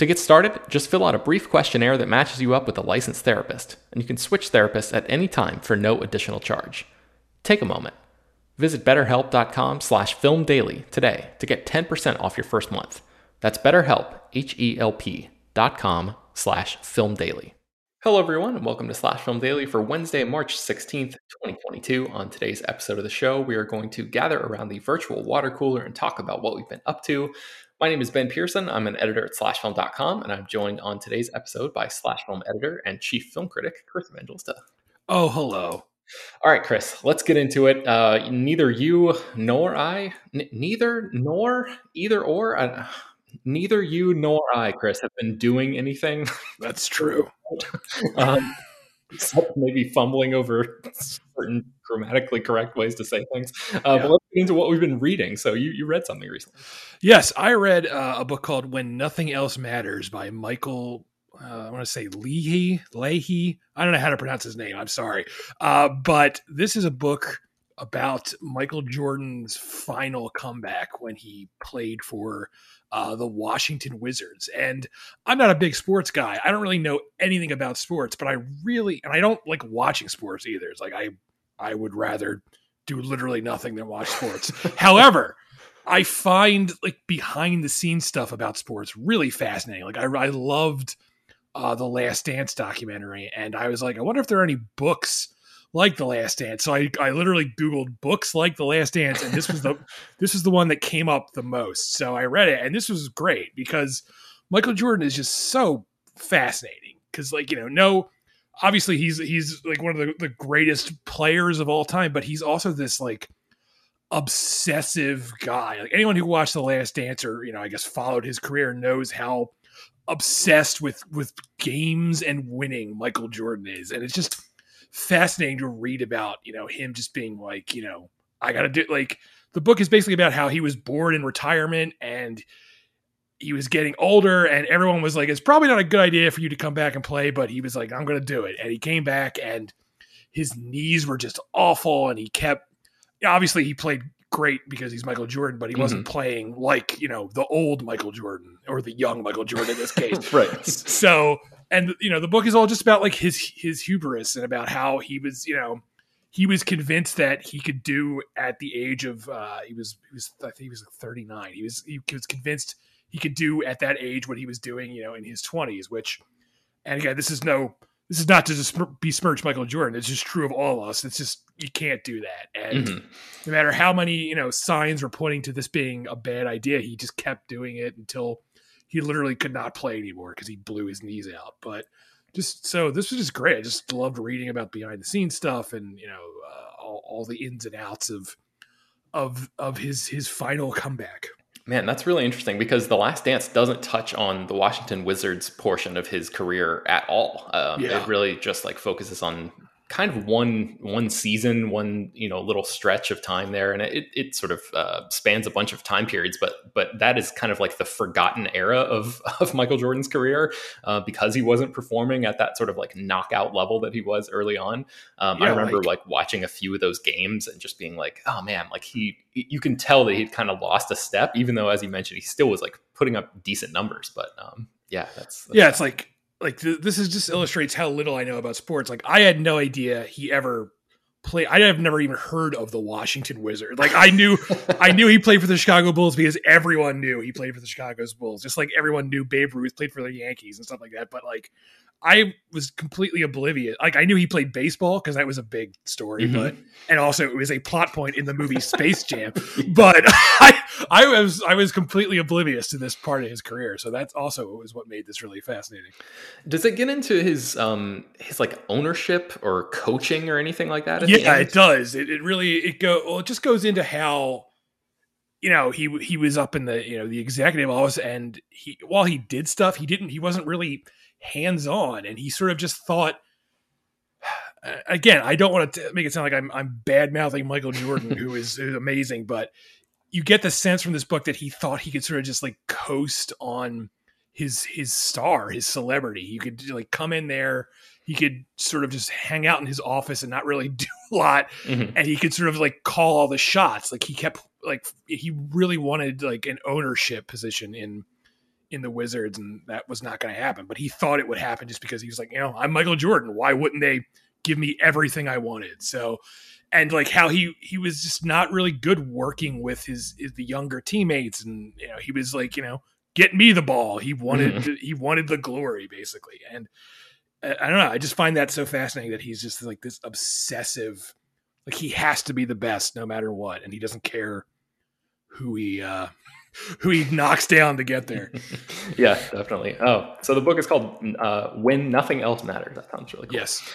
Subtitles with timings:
[0.00, 2.80] To get started, just fill out a brief questionnaire that matches you up with a
[2.80, 6.86] licensed therapist, and you can switch therapists at any time for no additional charge.
[7.42, 7.94] Take a moment.
[8.56, 13.02] Visit betterhelp.com slash filmdaily today to get 10% off your first month.
[13.40, 17.52] That's betterhelp, H-E-L-P dot com slash filmdaily.
[18.02, 21.12] Hello, everyone, and welcome to Slash Film Daily for Wednesday, March 16th,
[21.44, 22.08] 2022.
[22.14, 25.50] On today's episode of the show, we are going to gather around the virtual water
[25.50, 27.30] cooler and talk about what we've been up to.
[27.80, 28.68] My name is Ben Pearson.
[28.68, 32.82] I'm an editor at slashfilm.com, and I'm joined on today's episode by Slash Film editor
[32.84, 34.54] and chief film critic, Chris Evangelista.
[35.08, 35.86] Oh, hello.
[36.42, 37.88] All right, Chris, let's get into it.
[37.88, 42.86] Uh, neither you nor I, n- neither nor either or, uh,
[43.46, 46.26] neither you nor I, Chris, have been doing anything.
[46.58, 47.30] That's true.
[48.16, 48.54] um,
[49.12, 53.52] except maybe fumbling over certain grammatically correct ways to say things.
[53.74, 53.98] Uh, yeah.
[53.98, 55.36] But let's get into what we've been reading.
[55.36, 56.60] So you, you read something recently.
[57.00, 61.06] Yes, I read uh, a book called When Nothing Else Matters by Michael.
[61.42, 63.60] Uh, I want to say Leahy, Leahy.
[63.74, 64.76] I don't know how to pronounce his name.
[64.76, 65.24] I'm sorry.
[65.60, 67.40] Uh, but this is a book
[67.78, 72.50] about Michael Jordan's final comeback when he played for
[72.92, 74.48] uh, the Washington Wizards.
[74.48, 74.86] And
[75.26, 76.38] I'm not a big sports guy.
[76.44, 80.08] I don't really know anything about sports, but I really, and I don't like watching
[80.08, 80.68] sports either.
[80.68, 81.10] It's like I,
[81.58, 82.42] I would rather
[82.86, 84.50] do literally nothing than watch sports.
[84.76, 85.36] However,
[85.86, 89.84] I find like behind the scenes stuff about sports really fascinating.
[89.84, 90.96] Like I, I loved
[91.54, 94.58] uh, the Last Dance documentary, and I was like, I wonder if there are any
[94.76, 95.28] books
[95.72, 96.64] like The Last Dance.
[96.64, 99.76] So I, I literally Googled books like The Last Dance, and this was the
[100.18, 101.94] this was the one that came up the most.
[101.94, 104.02] So I read it, and this was great because
[104.50, 105.86] Michael Jordan is just so
[106.16, 106.96] fascinating.
[107.10, 108.10] Because like you know, no,
[108.62, 112.42] obviously he's he's like one of the, the greatest players of all time, but he's
[112.42, 113.28] also this like
[114.10, 115.80] obsessive guy.
[115.80, 118.74] Like anyone who watched The Last Dance or you know, I guess followed his career
[118.74, 119.48] knows how
[120.08, 124.40] obsessed with with games and winning Michael Jordan is, and it's just
[124.90, 128.10] fascinating to read about, you know, him just being like, you know,
[128.40, 129.18] I got to do like
[129.52, 132.42] the book is basically about how he was bored in retirement and
[133.38, 136.40] he was getting older and everyone was like it's probably not a good idea for
[136.40, 138.56] you to come back and play but he was like I'm going to do it.
[138.60, 139.72] And he came back and
[140.32, 142.66] his knees were just awful and he kept
[143.24, 145.82] obviously he played great because he's Michael Jordan but he mm-hmm.
[145.82, 149.76] wasn't playing like you know the old Michael Jordan or the young Michael Jordan in
[149.76, 150.32] this case.
[150.32, 150.48] Right.
[150.66, 151.38] So
[151.70, 154.68] and you know the book is all just about like his his hubris and about
[154.68, 155.80] how he was you know
[156.30, 160.14] he was convinced that he could do at the age of uh he was he
[160.14, 162.76] was I think he was like 39 he was he was convinced
[163.10, 165.90] he could do at that age what he was doing, you know, in his 20s,
[165.90, 166.20] which
[166.86, 167.74] and again, this is no
[168.10, 169.96] this is not to just besmirch Michael Jordan.
[169.96, 171.04] It's just true of all of us.
[171.04, 172.60] It's just you can't do that.
[172.60, 173.06] And mm-hmm.
[173.46, 176.80] no matter how many, you know, signs were pointing to this being a bad idea,
[176.80, 178.40] he just kept doing it until
[178.88, 181.54] he literally could not play anymore because he blew his knees out.
[181.62, 181.84] But
[182.34, 183.58] just so this was just great.
[183.58, 187.24] I just loved reading about behind the scenes stuff and you know uh, all, all
[187.24, 188.36] the ins and outs of
[189.14, 191.28] of of his his final comeback.
[191.66, 195.96] Man, that's really interesting because The Last Dance doesn't touch on the Washington Wizards portion
[195.96, 197.50] of his career at all.
[197.52, 198.00] Um, yeah.
[198.00, 199.52] It really just like focuses on
[199.90, 204.06] kind of one one season, one you know little stretch of time there, and it
[204.14, 206.38] it sort of uh, spans a bunch of time periods.
[206.40, 210.54] But but that is kind of like the forgotten era of of Michael Jordan's career
[210.84, 214.30] uh, because he wasn't performing at that sort of like knockout level that he was
[214.30, 214.86] early on.
[215.18, 217.96] Um, yeah, I remember like, like watching a few of those games and just being
[217.96, 221.32] like, oh man, like he you can tell that he'd kind of lost a step,
[221.34, 224.12] even though as you mentioned, he still was like putting up decent numbers.
[224.14, 226.10] But um, yeah, that's, that's yeah, it's like
[226.40, 228.90] like th- this is just illustrates how little I know about sports.
[228.90, 230.72] Like I had no idea he ever
[231.22, 231.46] played.
[231.48, 233.78] I have never even heard of the Washington Wizard.
[233.78, 234.38] Like I knew,
[234.80, 237.66] I knew he played for the Chicago Bulls because everyone knew he played for the
[237.66, 238.42] Chicago Bulls.
[238.42, 241.10] Just like everyone knew Babe Ruth played for the Yankees and stuff like that.
[241.10, 241.50] But like
[242.02, 243.76] I was completely oblivious.
[243.80, 246.34] Like I knew he played baseball because that was a big story, mm-hmm.
[246.34, 246.54] but
[246.88, 249.32] and also it was a plot point in the movie Space Jam.
[249.68, 253.76] but I I was I was completely oblivious to this part of his career.
[253.76, 255.92] So that's also was what made this really fascinating.
[256.48, 261.06] Does it get into his um his like ownership or coaching or anything like that?
[261.06, 261.94] Yeah, it does.
[261.94, 263.18] It, it really it go well.
[263.18, 264.46] It just goes into how
[265.42, 268.78] you know he he was up in the you know the executive office and he
[268.86, 270.84] while he did stuff he didn't he wasn't really
[271.20, 273.16] hands on, and he sort of just thought.
[274.86, 278.14] Again, I don't want to make it sound like I'm I'm bad mouthing Michael Jordan,
[278.14, 279.50] who is, is amazing, but
[280.10, 282.42] you get the sense from this book that he thought he could sort of just
[282.42, 283.88] like coast on
[284.32, 286.26] his his star, his celebrity.
[286.26, 287.68] He could like come in there,
[288.04, 291.14] he could sort of just hang out in his office and not really do a
[291.14, 291.96] lot, mm-hmm.
[291.96, 293.92] and he could sort of like call all the shots.
[293.92, 298.04] Like he kept like he really wanted like an ownership position in
[298.70, 300.66] in the Wizards, and that was not going to happen.
[300.66, 302.96] But he thought it would happen just because he was like, you know, I'm Michael
[302.96, 303.34] Jordan.
[303.34, 304.06] Why wouldn't they
[304.42, 305.82] give me everything I wanted?
[305.82, 306.18] So,
[306.72, 310.44] and like how he he was just not really good working with his, his the
[310.44, 312.82] younger teammates, and you know, he was like, you know,
[313.14, 313.98] get me the ball.
[313.98, 314.74] He wanted mm-hmm.
[314.74, 316.68] he wanted the glory basically, and
[317.42, 317.90] uh, I don't know.
[317.90, 321.14] I just find that so fascinating that he's just like this obsessive,
[321.66, 324.46] like he has to be the best no matter what, and he doesn't care
[325.26, 326.08] who he uh
[326.80, 328.32] who he knocks down to get there.
[328.96, 329.76] yeah, definitely.
[329.80, 333.38] Oh, so the book is called uh, "When Nothing Else Matters." That sounds really cool.
[333.38, 333.74] Yes.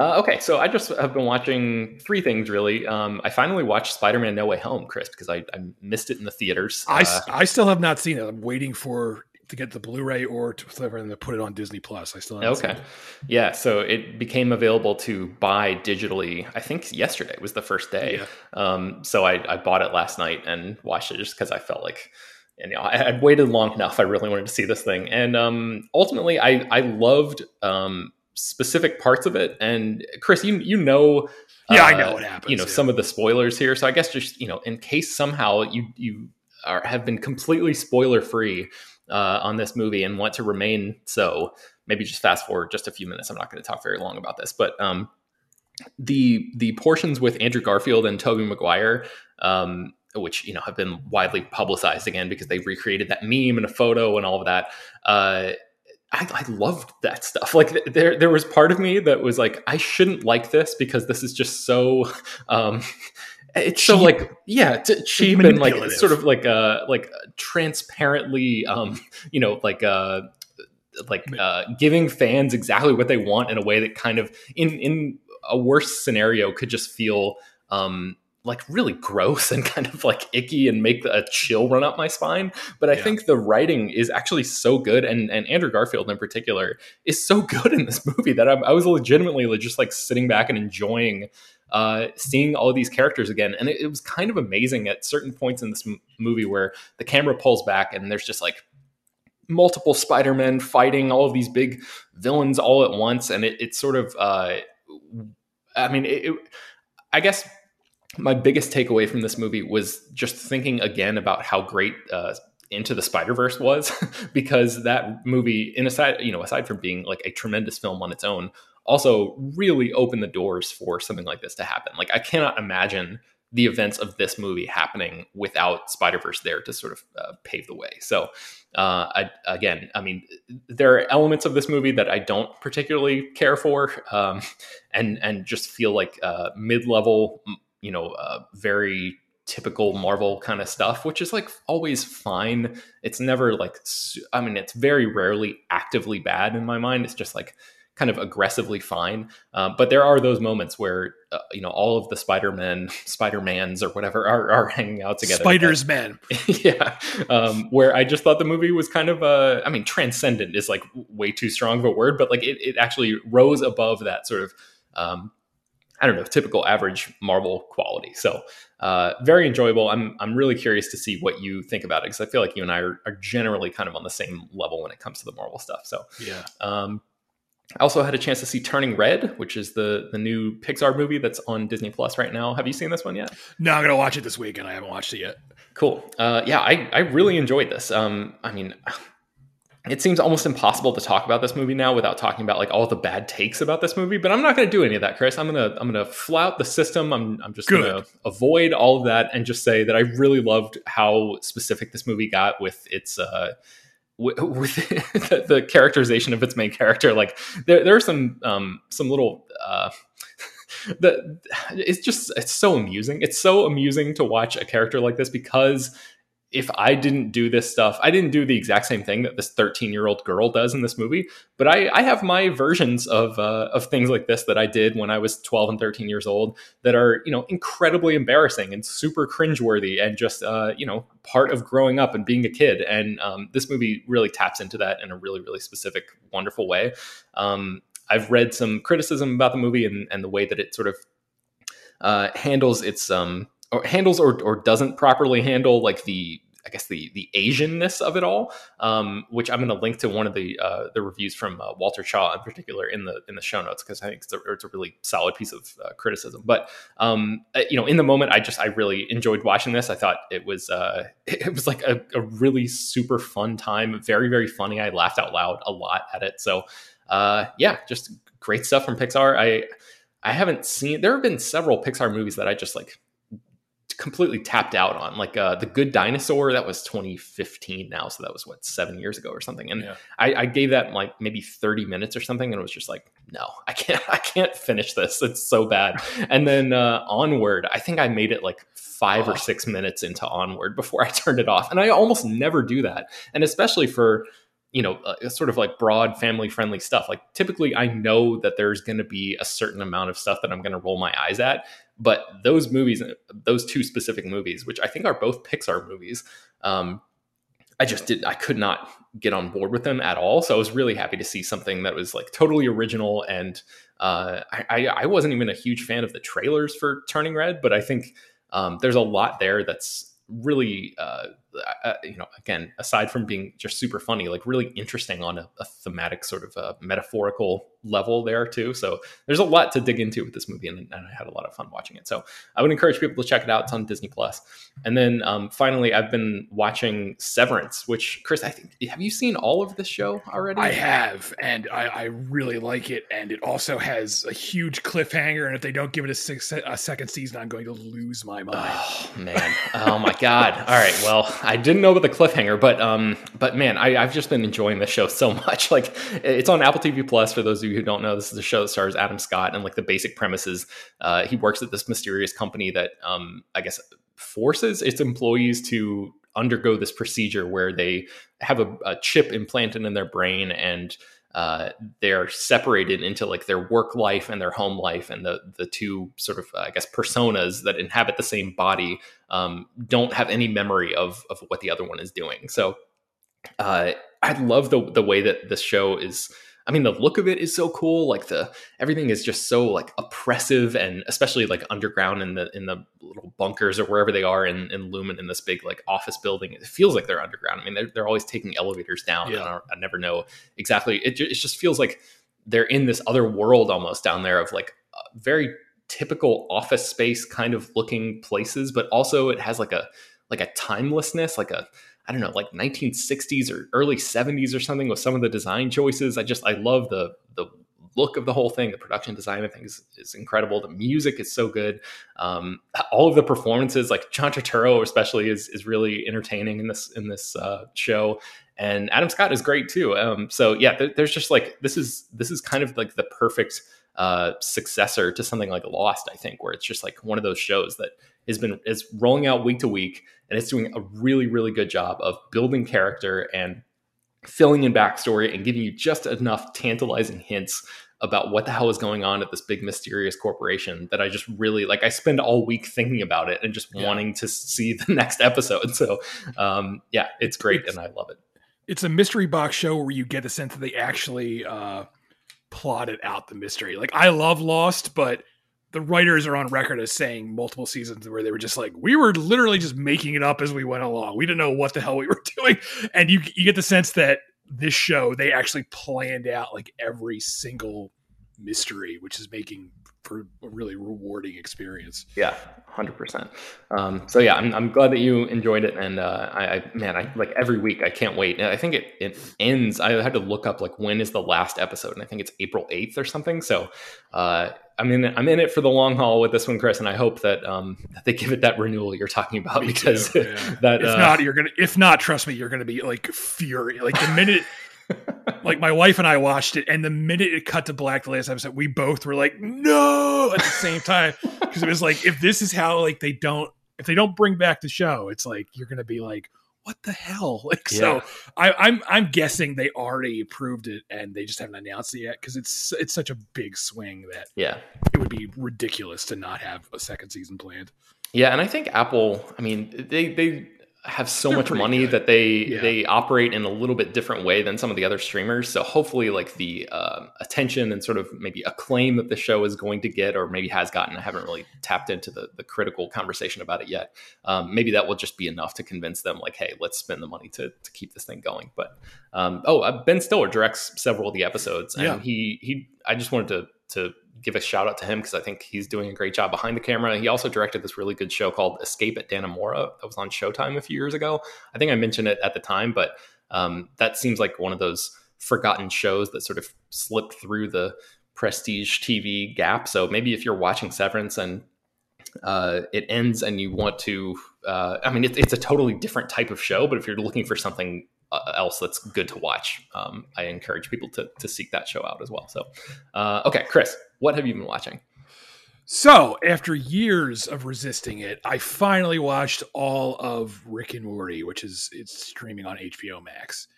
[0.00, 2.86] Uh, okay, so I just have been watching three things really.
[2.86, 6.24] Um, I finally watched Spider-Man: No Way Home, Chris, because I, I missed it in
[6.24, 6.84] the theaters.
[6.88, 8.26] I, uh, I still have not seen it.
[8.26, 12.16] I'm waiting for to get the Blu-ray or to, to put it on Disney Plus.
[12.16, 12.74] I still okay.
[13.28, 16.48] Yeah, so it became available to buy digitally.
[16.54, 18.20] I think yesterday was the first day.
[18.20, 18.26] Yeah.
[18.54, 21.82] Um, so I, I bought it last night and watched it just because I felt
[21.82, 22.10] like
[22.58, 24.00] and you know, I had waited long enough.
[24.00, 29.00] I really wanted to see this thing, and um, ultimately, I I loved um, specific
[29.00, 29.58] parts of it.
[29.60, 31.28] And Chris, you you know,
[31.68, 32.50] yeah, uh, I know what happens.
[32.50, 32.70] You know yeah.
[32.70, 35.88] some of the spoilers here, so I guess just you know, in case somehow you
[35.96, 36.28] you
[36.64, 38.68] are have been completely spoiler free
[39.12, 41.52] uh, on this movie and want to remain so,
[41.86, 43.30] maybe just fast forward just a few minutes.
[43.30, 45.08] I'm not going to talk very long about this, but um,
[45.98, 49.04] the the portions with Andrew Garfield and Tobey Maguire.
[49.40, 53.64] Um, which you know have been widely publicized again because they recreated that meme and
[53.64, 54.66] a photo and all of that.
[55.04, 55.52] Uh,
[56.12, 57.54] I, I, loved that stuff.
[57.54, 61.06] Like there, there was part of me that was like, I shouldn't like this because
[61.06, 62.04] this is just so,
[62.50, 62.82] um,
[63.54, 63.96] it's cheap.
[63.96, 69.40] so like, yeah, t- cheap and like sort of like uh like transparently, um, you
[69.40, 70.22] know, like uh,
[71.08, 74.70] like uh, giving fans exactly what they want in a way that kind of in
[74.70, 75.18] in
[75.48, 77.36] a worse scenario could just feel
[77.70, 81.96] um like really gross and kind of like icky and make a chill run up
[81.96, 82.52] my spine.
[82.80, 83.02] But I yeah.
[83.02, 87.42] think the writing is actually so good, and and Andrew Garfield in particular is so
[87.62, 91.28] good in this movie that I, I was legitimately just like sitting back and enjoying
[91.72, 93.54] uh, seeing all these characters again.
[93.58, 96.72] And it, it was kind of amazing at certain points in this m- movie where
[96.98, 98.62] the camera pulls back and there's just like
[99.48, 101.82] multiple Spider-Men fighting all of these big
[102.14, 104.14] villains all at once, and it, it's sort of.
[104.18, 104.58] Uh,
[105.76, 106.32] I mean, it,
[107.12, 107.48] I guess
[108.18, 112.34] my biggest takeaway from this movie was just thinking again about how great uh,
[112.70, 113.92] into the Spider Verse was,
[114.32, 118.12] because that movie, in aside, you know, aside from being like a tremendous film on
[118.12, 118.50] its own,
[118.84, 121.92] also really open the doors for something like this to happen.
[121.96, 123.20] Like I cannot imagine
[123.52, 127.66] the events of this movie happening without Spider Verse there to sort of uh, pave
[127.66, 127.90] the way.
[128.00, 128.28] So,
[128.74, 130.22] uh, I, again, I mean,
[130.68, 134.40] there are elements of this movie that I don't particularly care for, um,
[134.94, 137.42] and and just feel like uh, mid level,
[137.82, 142.80] you know, uh, very typical Marvel kind of stuff, which is like always fine.
[143.02, 143.76] It's never like,
[144.32, 147.04] I mean, it's very rarely actively bad in my mind.
[147.04, 147.54] It's just like
[147.94, 149.28] kind of aggressively fine.
[149.52, 153.82] Uh, but there are those moments where uh, you know all of the Spider-Man, Spider-Mans
[153.82, 155.42] or whatever are, are hanging out together.
[155.42, 156.18] Spiders men.
[156.46, 156.98] yeah.
[157.28, 159.62] Um, where I just thought the movie was kind of a.
[159.64, 162.76] I mean, transcendent is like way too strong of a word, but like it, it
[162.76, 164.52] actually rose above that sort of
[164.94, 165.32] um,
[166.02, 168.12] I don't know, typical average Marvel quality.
[168.14, 168.42] So
[168.80, 169.88] uh, very enjoyable.
[169.88, 172.56] I'm I'm really curious to see what you think about it because I feel like
[172.56, 175.20] you and I are, are, generally kind of on the same level when it comes
[175.20, 175.82] to the Marvel stuff.
[175.84, 176.44] So yeah.
[176.60, 177.00] Um,
[177.78, 180.96] I also had a chance to see Turning Red, which is the the new Pixar
[180.96, 182.54] movie that's on Disney Plus right now.
[182.54, 183.34] Have you seen this one yet?
[183.58, 185.36] No, I'm gonna watch it this week, and I haven't watched it yet.
[185.74, 186.04] Cool.
[186.18, 187.90] Uh, yeah, I I really enjoyed this.
[187.90, 188.74] Um, I mean,
[189.88, 192.86] it seems almost impossible to talk about this movie now without talking about like all
[192.86, 194.16] the bad takes about this movie.
[194.16, 195.38] But I'm not going to do any of that, Chris.
[195.38, 197.12] I'm gonna I'm gonna flout the system.
[197.12, 197.82] I'm I'm just Good.
[197.82, 202.06] gonna avoid all of that and just say that I really loved how specific this
[202.06, 203.18] movie got with its.
[203.18, 203.54] Uh,
[204.38, 207.12] with the, the, characterization of its main character.
[207.12, 207.36] Like
[207.66, 209.46] there, there are some um, some little.
[209.64, 209.90] Uh,
[211.00, 211.38] the
[211.72, 213.22] it's just it's so amusing.
[213.22, 215.94] It's so amusing to watch a character like this because
[216.52, 219.50] if I didn't do this stuff, I didn't do the exact same thing that this
[219.50, 223.38] 13 year old girl does in this movie, but I, I have my versions of,
[223.38, 226.26] uh, of things like this that I did when I was 12 and 13 years
[226.26, 231.06] old that are, you know, incredibly embarrassing and super cringeworthy and just, uh, you know,
[231.22, 232.82] part of growing up and being a kid.
[232.82, 236.92] And um, this movie really taps into that in a really, really specific, wonderful way.
[237.34, 237.80] Um,
[238.10, 240.96] I've read some criticism about the movie and, and the way that it sort of
[242.02, 246.86] uh, handles its um, or handles or, or doesn't properly handle like the I guess
[246.86, 250.34] the the Asianness of it all, um, which I'm going to link to one of
[250.34, 253.62] the uh, the reviews from uh, Walter Shaw in particular in the in the show
[253.62, 256.42] notes because I think it's a, it's a, really solid piece of uh, criticism.
[256.44, 259.90] But um, uh, you know, in the moment, I just I really enjoyed watching this.
[259.90, 264.28] I thought it was uh, it was like a, a, really super fun time, very
[264.28, 264.80] very funny.
[264.80, 266.40] I laughed out loud a lot at it.
[266.40, 266.62] So
[267.08, 269.36] uh, yeah, just great stuff from Pixar.
[269.36, 269.64] I
[270.22, 271.00] I haven't seen.
[271.00, 273.00] There have been several Pixar movies that I just like
[273.94, 275.16] completely tapped out on.
[275.16, 279.18] Like uh, the Good Dinosaur, that was 2015 now, so that was what seven years
[279.18, 279.70] ago or something.
[279.70, 279.96] And yeah.
[280.18, 283.10] I, I, gave that like maybe 30 minutes or something, and it was just like,
[283.30, 285.22] no, I can't, I can't finish this.
[285.22, 286.02] It's so bad.
[286.30, 289.32] and then uh, Onward, I think I made it like five oh.
[289.32, 292.82] or six minutes into Onward before I turned it off, and I almost never do
[292.82, 293.06] that.
[293.34, 294.26] And especially for
[294.72, 297.06] you know, uh, sort of like broad family friendly stuff.
[297.08, 300.50] Like typically, I know that there's going to be a certain amount of stuff that
[300.50, 301.66] I'm going to roll my eyes at.
[301.98, 306.24] But those movies, those two specific movies, which I think are both Pixar movies,
[306.62, 307.00] um,
[307.78, 310.40] I just did I could not get on board with them at all.
[310.40, 313.24] So I was really happy to see something that was like totally original.
[313.28, 313.60] And
[314.00, 317.72] uh, I, I wasn't even a huge fan of the trailers for Turning Red, but
[317.72, 318.14] I think
[318.50, 321.26] um, there's a lot there that's really uh,
[321.84, 325.48] uh, you know, again, aside from being just super funny, like really interesting on a,
[325.58, 328.72] a thematic sort of a uh, metaphorical level there too.
[328.74, 331.32] So there's a lot to dig into with this movie, and, and, I had a
[331.32, 332.06] lot of fun watching it.
[332.06, 332.24] So
[332.56, 333.64] I would encourage people to check it out.
[333.64, 334.40] It's on Disney Plus.
[334.84, 339.36] And then um, finally, I've been watching Severance, which Chris, I think, have you seen
[339.36, 340.60] all of this show already?
[340.60, 343.04] I have, and I, I really like it.
[343.10, 345.46] And it also has a huge cliffhanger.
[345.46, 348.24] And if they don't give it a, six, a second season, I'm going to lose
[348.24, 348.70] my mind.
[348.72, 349.54] Oh man!
[349.74, 350.54] Oh my god!
[350.58, 351.24] All right, well.
[351.42, 354.78] I didn't know about the cliffhanger, but um, but man, I, have just been enjoying
[354.78, 355.70] this show so much.
[355.70, 355.94] Like,
[356.24, 357.32] it's on Apple TV Plus.
[357.32, 359.54] For those of you who don't know, this is a show that stars Adam Scott,
[359.54, 360.66] and like the basic premises,
[361.00, 363.80] uh, he works at this mysterious company that um, I guess
[364.14, 368.06] forces its employees to undergo this procedure where they
[368.40, 370.96] have a, a chip implanted in their brain and
[371.34, 371.70] uh,
[372.00, 376.10] they're separated into like their work life and their home life, and the the two
[376.16, 380.48] sort of uh, I guess personas that inhabit the same body um, don't have any
[380.48, 382.48] memory of of what the other one is doing.
[382.48, 382.76] So
[383.58, 386.30] uh, I love the the way that this show is
[386.66, 388.08] I mean, the look of it is so cool.
[388.08, 392.66] Like the everything is just so like oppressive, and especially like underground in the in
[392.66, 396.16] the little bunkers or wherever they are in, in Lumon in this big like office
[396.18, 396.52] building.
[396.52, 397.60] It feels like they're underground.
[397.60, 399.32] I mean, they're, they're always taking elevators down.
[399.32, 399.42] Yeah.
[399.42, 400.24] I, I, never know
[400.56, 400.98] exactly.
[400.98, 402.00] It, it just feels like
[402.46, 404.74] they're in this other world almost down there of like
[405.14, 405.54] very
[405.88, 409.88] typical office space kind of looking places, but also it has like a
[410.30, 411.68] like a timelessness, like a
[412.06, 415.70] I don't know, like 1960s or early 70s or something with some of the design
[415.70, 416.18] choices.
[416.18, 417.46] I just I love the the
[417.96, 420.60] look of the whole thing, the production design, I think is, is incredible.
[420.60, 421.80] The music is so good.
[422.16, 426.90] Um, all of the performances, like John Turturro especially, is is really entertaining in this
[426.92, 428.20] in this uh, show.
[428.58, 429.96] And Adam Scott is great too.
[429.96, 433.04] Um, so yeah, th- there's just like this is this is kind of like the
[433.04, 433.62] perfect
[433.96, 437.38] uh, successor to something like Lost, I think, where it's just like one of those
[437.38, 437.90] shows that
[438.26, 441.70] has been is rolling out week to week, and it's doing a really really good
[441.70, 443.62] job of building character and
[444.24, 447.66] filling in backstory and giving you just enough tantalizing hints
[448.02, 451.26] about what the hell is going on at this big mysterious corporation that I just
[451.38, 451.84] really like.
[451.84, 453.86] I spend all week thinking about it and just yeah.
[453.86, 455.74] wanting to see the next episode.
[455.74, 456.00] So,
[456.36, 458.18] um, yeah, it's great it's, and I love it.
[458.66, 461.84] It's a mystery box show where you get the sense that they actually uh,
[462.50, 463.76] plotted out the mystery.
[463.76, 465.22] Like I love Lost, but
[465.72, 468.94] the writers are on record as saying multiple seasons where they were just like, we
[468.94, 471.16] were literally just making it up as we went along.
[471.16, 472.58] We didn't know what the hell we were doing.
[472.94, 477.20] And you you get the sense that this show they actually planned out like every
[477.20, 477.90] single
[478.38, 479.70] mystery, which is making
[480.12, 482.06] for a really rewarding experience.
[482.16, 482.34] Yeah,
[482.66, 483.30] hundred um, percent.
[484.10, 487.12] So yeah, I'm, I'm glad that you enjoyed it, and uh, I, I, man, I
[487.16, 487.82] like every week.
[487.82, 488.40] I can't wait.
[488.40, 489.80] I think it it ends.
[489.80, 492.32] I had to look up like when is the last episode, and I think it's
[492.40, 493.42] April eighth or something.
[493.42, 493.70] So
[494.12, 496.88] uh, I'm in I'm in it for the long haul with this one, Chris, and
[496.88, 500.10] I hope that um, that they give it that renewal you're talking about Me because
[500.10, 500.56] too, yeah.
[500.62, 503.82] that if uh, not you're gonna if not trust me you're gonna be like furious.
[503.82, 504.42] like the minute
[505.44, 508.10] like my wife and I watched it, and the minute it cut to black the
[508.10, 512.04] last episode, we both were like, "No!" at the same time because it was like,
[512.04, 515.26] if this is how like they don't, if they don't bring back the show, it's
[515.26, 516.30] like you're gonna be like,
[516.64, 517.78] "What the hell?" Like, yeah.
[517.78, 518.02] so
[518.36, 522.20] I, I'm I'm guessing they already approved it and they just haven't announced it yet
[522.20, 524.58] because it's it's such a big swing that yeah,
[524.92, 527.72] it would be ridiculous to not have a second season planned.
[528.12, 529.24] Yeah, and I think Apple.
[529.38, 530.48] I mean, they they
[530.84, 531.92] have so They're much money good.
[531.92, 532.60] that they yeah.
[532.60, 535.48] they operate in a little bit different way than some of the other streamers.
[535.48, 539.54] So hopefully, like the uh, attention and sort of maybe acclaim that the show is
[539.54, 542.88] going to get, or maybe has gotten, I haven't really tapped into the the critical
[542.88, 543.94] conversation about it yet.
[544.24, 547.06] Um, maybe that will just be enough to convince them, like, hey, let's spend the
[547.06, 548.50] money to to keep this thing going.
[548.56, 548.76] But
[549.12, 551.98] um, oh, uh, Ben Stiller directs several of the episodes, and yeah.
[552.00, 552.68] he he.
[552.84, 555.66] I just wanted to to give a shout out to him because I think he's
[555.66, 556.98] doing a great job behind the camera.
[556.98, 560.56] He also directed this really good show called Escape at Dannemora that was on Showtime
[560.56, 561.20] a few years ago.
[561.54, 562.92] I think I mentioned it at the time, but
[563.30, 567.74] um, that seems like one of those forgotten shows that sort of slipped through the
[568.14, 569.66] prestige TV gap.
[569.68, 571.42] So maybe if you're watching Severance and
[572.22, 574.16] uh, it ends and you want to,
[574.46, 577.24] uh, I mean, it's, it's a totally different type of show, but if you're looking
[577.24, 577.86] for something
[578.36, 582.00] else that's good to watch, um, I encourage people to, to seek that show out
[582.02, 582.28] as well.
[582.28, 582.44] So,
[582.94, 584.80] uh, okay, Chris, what have you been watching?
[585.64, 591.44] So, after years of resisting it, I finally watched all of Rick and Morty, which
[591.44, 593.48] is it's streaming on HBO Max.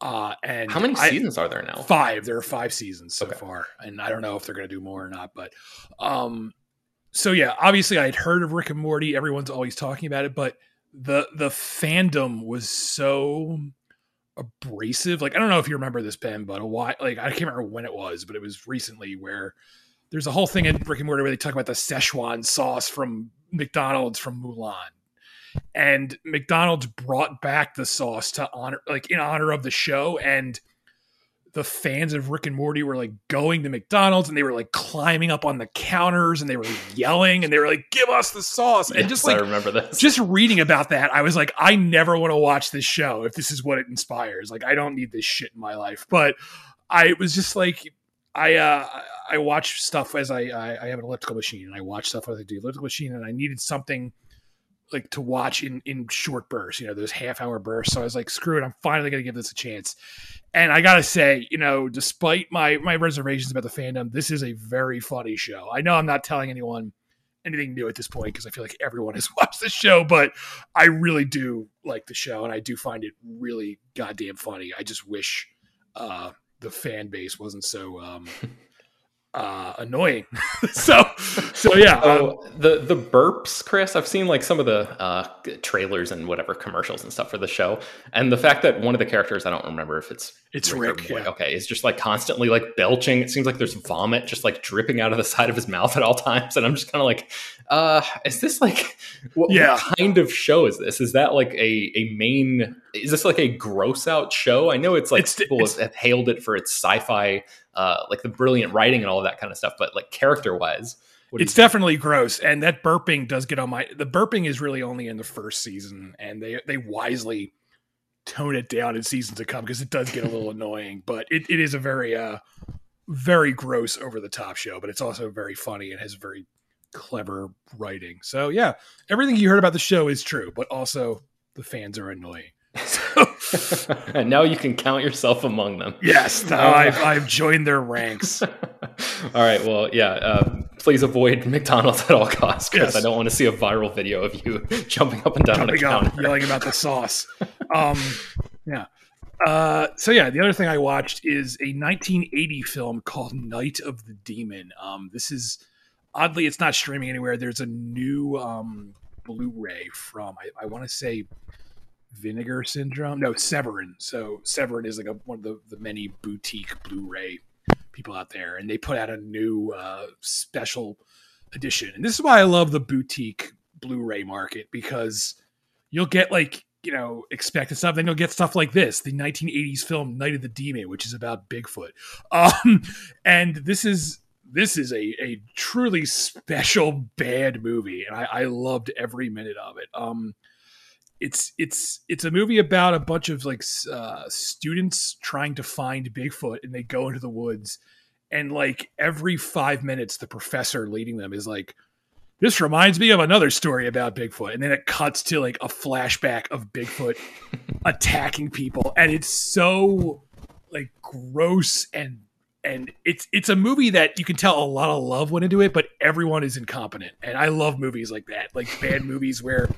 [0.00, 1.82] Uh, and how many seasons I, are there now?
[1.82, 2.24] Five.
[2.24, 3.36] There are five seasons so okay.
[3.36, 5.30] far, and I don't know if they're going to do more or not.
[5.34, 5.52] But,
[6.00, 6.52] um,
[7.12, 9.16] so yeah, obviously I had heard of Rick and Morty.
[9.16, 10.58] Everyone's always talking about it, but
[10.92, 13.58] the the fandom was so
[14.36, 15.22] abrasive.
[15.22, 17.40] Like I don't know if you remember this, Ben, but a while like I can't
[17.40, 19.54] remember when it was, but it was recently where
[20.10, 22.88] there's a whole thing in Rick and Morty where they talk about the Szechuan sauce
[22.88, 24.90] from McDonald's from Mulan.
[25.74, 30.58] And McDonald's brought back the sauce to honor like in honor of the show and
[31.54, 34.72] the fans of Rick and Morty were like going to McDonald's and they were like
[34.72, 38.32] climbing up on the counters and they were yelling and they were like, "Give us
[38.32, 39.98] the sauce!" And yes, just like I remember this.
[39.98, 43.32] Just reading about that, I was like, I never want to watch this show if
[43.32, 44.50] this is what it inspires.
[44.50, 46.06] Like, I don't need this shit in my life.
[46.10, 46.34] But
[46.90, 47.94] I was just like,
[48.34, 48.88] I uh,
[49.30, 52.28] I watch stuff as I, I I have an elliptical machine and I watch stuff
[52.28, 54.12] as I do elliptical machine and I needed something
[54.92, 57.94] like to watch in in short bursts, you know, those half hour bursts.
[57.94, 59.96] So I was like, screw it, I'm finally gonna give this a chance.
[60.52, 64.42] And I gotta say, you know, despite my my reservations about the fandom, this is
[64.42, 65.68] a very funny show.
[65.72, 66.92] I know I'm not telling anyone
[67.44, 70.32] anything new at this point because I feel like everyone has watched the show, but
[70.74, 74.72] I really do like the show and I do find it really goddamn funny.
[74.78, 75.48] I just wish
[75.96, 78.28] uh the fan base wasn't so um
[79.34, 80.24] uh, annoying.
[80.72, 81.04] so,
[81.54, 81.98] so yeah.
[81.98, 83.96] Um, the the burps, Chris.
[83.96, 85.28] I've seen like some of the uh,
[85.62, 87.80] trailers and whatever commercials and stuff for the show,
[88.12, 91.08] and the fact that one of the characters, I don't remember if it's it's Rick.
[91.08, 91.28] Rick yeah.
[91.30, 93.20] Okay, is just like constantly like belching.
[93.20, 95.96] It seems like there's vomit just like dripping out of the side of his mouth
[95.96, 97.30] at all times, and I'm just kind of like,
[97.70, 98.96] uh, is this like
[99.34, 99.72] what, yeah.
[99.74, 101.00] what kind of show is this?
[101.00, 102.76] Is that like a a main?
[102.94, 104.70] Is this like a gross out show?
[104.70, 108.22] I know it's like it's, people it's, have hailed it for its sci-fi uh, like
[108.22, 109.74] the brilliant writing and all of that kind of stuff.
[109.78, 110.96] But like character wise,
[111.32, 112.38] it's definitely gross.
[112.38, 113.88] And that burping does get on my.
[113.96, 117.52] The burping is really only in the first season, and they they wisely
[118.26, 121.02] tone it down in seasons to come because it does get a little annoying.
[121.04, 122.38] But it, it is a very uh
[123.08, 126.46] very gross, over the top show, but it's also very funny and has very
[126.94, 128.18] clever writing.
[128.22, 128.74] So yeah,
[129.10, 131.22] everything you heard about the show is true, but also
[131.54, 132.50] the fans are annoying.
[134.14, 135.94] and now you can count yourself among them.
[136.02, 138.42] Yes, I've, I've joined their ranks.
[138.42, 138.50] all
[139.34, 139.64] right.
[139.64, 140.12] Well, yeah.
[140.12, 142.96] Uh, please avoid McDonald's at all costs because yes.
[142.96, 145.84] I don't want to see a viral video of you jumping up and down jumping
[145.84, 147.26] on a counter, yelling about the sauce.
[147.74, 147.98] Um,
[148.66, 148.86] yeah.
[149.46, 154.06] Uh, so yeah, the other thing I watched is a 1980 film called Night of
[154.06, 154.72] the Demon.
[154.80, 155.58] Um, this is
[156.14, 157.36] oddly, it's not streaming anywhere.
[157.36, 161.24] There's a new um, Blu-ray from I, I want to say
[162.18, 163.20] Vinegar Syndrome.
[163.20, 163.94] No, Severin.
[163.98, 167.40] So Severin is like a, one of the, the many boutique Blu-ray
[167.92, 170.98] people out there, and they put out a new uh, special
[171.54, 171.92] edition.
[171.94, 175.34] And this is why I love the boutique Blu-ray market because
[175.90, 179.84] you'll get like you know expected stuff, then you'll get stuff like this, the 1980s
[179.84, 181.90] film Night of the Demon, which is about Bigfoot.
[182.32, 182.82] Um,
[183.24, 184.18] and this is
[184.50, 189.78] this is a, a truly special bad movie, and I, I loved every minute of
[189.78, 189.88] it.
[189.94, 190.34] Um,
[191.20, 196.12] it's it's it's a movie about a bunch of like uh, students trying to find
[196.12, 197.78] Bigfoot, and they go into the woods,
[198.30, 201.74] and like every five minutes, the professor leading them is like,
[202.40, 205.68] "This reminds me of another story about Bigfoot," and then it cuts to like a
[205.68, 207.16] flashback of Bigfoot
[207.84, 210.22] attacking people, and it's so
[210.72, 212.18] like gross and
[212.64, 215.60] and it's it's a movie that you can tell a lot of love went into
[215.60, 219.68] it, but everyone is incompetent, and I love movies like that, like bad movies where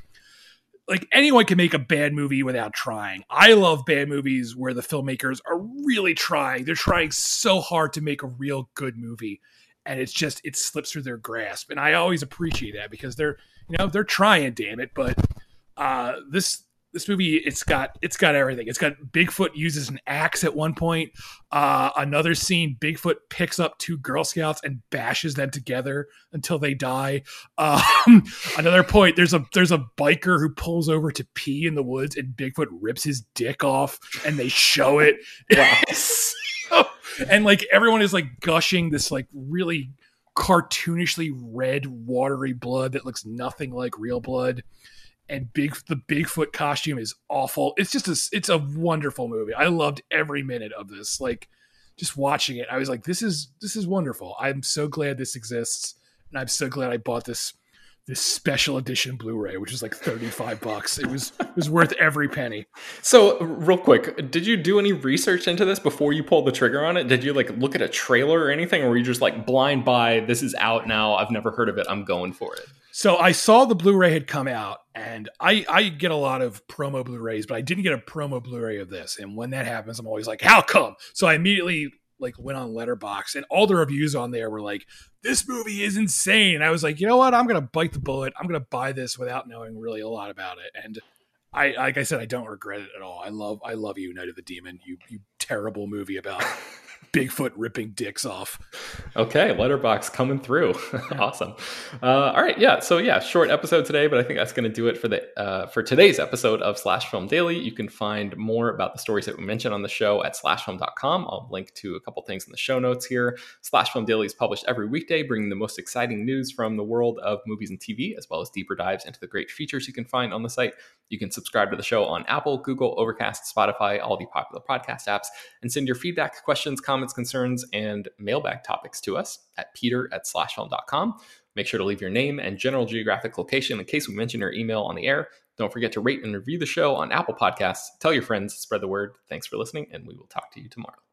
[0.89, 3.25] like anyone can make a bad movie without trying.
[3.29, 6.65] I love bad movies where the filmmakers are really trying.
[6.65, 9.41] They're trying so hard to make a real good movie
[9.87, 11.71] and it's just it slips through their grasp.
[11.71, 15.17] And I always appreciate that because they're you know, they're trying, damn it, but
[15.77, 18.69] uh this this movie it's got it's got everything.
[18.69, 21.11] It's got Bigfoot uses an axe at one point.
[21.53, 26.75] Uh, another scene, Bigfoot picks up two Girl Scouts and bashes them together until they
[26.75, 27.23] die.
[27.59, 28.25] Um,
[28.59, 32.17] another point, there's a there's a biker who pulls over to pee in the woods
[32.17, 35.17] and Bigfoot rips his dick off and they show it.
[37.31, 39.91] And like everyone is like gushing this like really
[40.37, 44.63] cartoonishly red watery blood that looks nothing like real blood
[45.29, 47.75] and big the Bigfoot costume is awful.
[47.77, 49.55] It's just a it's a wonderful movie.
[49.55, 51.21] I loved every minute of this.
[51.21, 51.49] Like
[51.97, 54.37] just watching it, I was like, this is this is wonderful.
[54.39, 55.95] I'm so glad this exists,
[56.31, 57.55] and I'm so glad I bought this
[58.07, 60.97] this special edition Blu-ray, which is like 35 bucks.
[60.97, 62.67] It was it was worth every penny.
[63.03, 66.85] So, real quick, did you do any research into this before you pulled the trigger
[66.85, 67.09] on it?
[67.09, 69.85] Did you like look at a trailer or anything or were you just like blind
[69.85, 72.67] buy this is out now, I've never heard of it, I'm going for it?
[72.99, 76.67] So, I saw the Blu-ray had come out and I I get a lot of
[76.67, 79.19] promo Blu-rays, but I didn't get a promo Blu-ray of this.
[79.19, 82.71] And when that happens, I'm always like, "How come?" So, I immediately like went on
[82.71, 84.87] Letterboxd, and all the reviews on there were like
[85.23, 87.99] this movie is insane and i was like you know what i'm gonna bite the
[87.99, 91.01] bullet i'm gonna buy this without knowing really a lot about it and
[91.53, 94.15] i like i said i don't regret it at all i love i love you
[94.15, 96.45] night of the demon you you terrible movie about
[97.13, 98.59] Bigfoot ripping dicks off.
[99.17, 100.75] Okay, Letterboxd coming through.
[101.19, 101.55] awesome.
[102.03, 102.81] Uh, all right, yeah.
[102.81, 105.27] So yeah, short episode today, but I think that's going to do it for the
[105.39, 107.59] uh, for today's episode of Slash Film Daily.
[107.59, 111.27] You can find more about the stories that we mentioned on the show at slashfilm.com.
[111.29, 113.39] I'll link to a couple things in the show notes here.
[113.63, 117.19] Slash Film Daily is published every weekday, bringing the most exciting news from the world
[117.21, 120.05] of movies and TV, as well as deeper dives into the great features you can
[120.05, 120.75] find on the site.
[121.09, 125.07] You can subscribe to the show on Apple, Google, Overcast, Spotify, all the popular podcast
[125.07, 125.27] apps,
[125.63, 130.25] and send your feedback, questions, comments, concerns, and mailbag topics to us at peter at
[130.25, 131.15] slashfilm.com.
[131.57, 134.53] Make sure to leave your name and general geographic location in case we mention your
[134.53, 135.29] email on the air.
[135.57, 137.87] Don't forget to rate and review the show on Apple Podcasts.
[138.01, 139.15] Tell your friends, spread the word.
[139.29, 141.06] Thanks for listening, and we will talk to you tomorrow.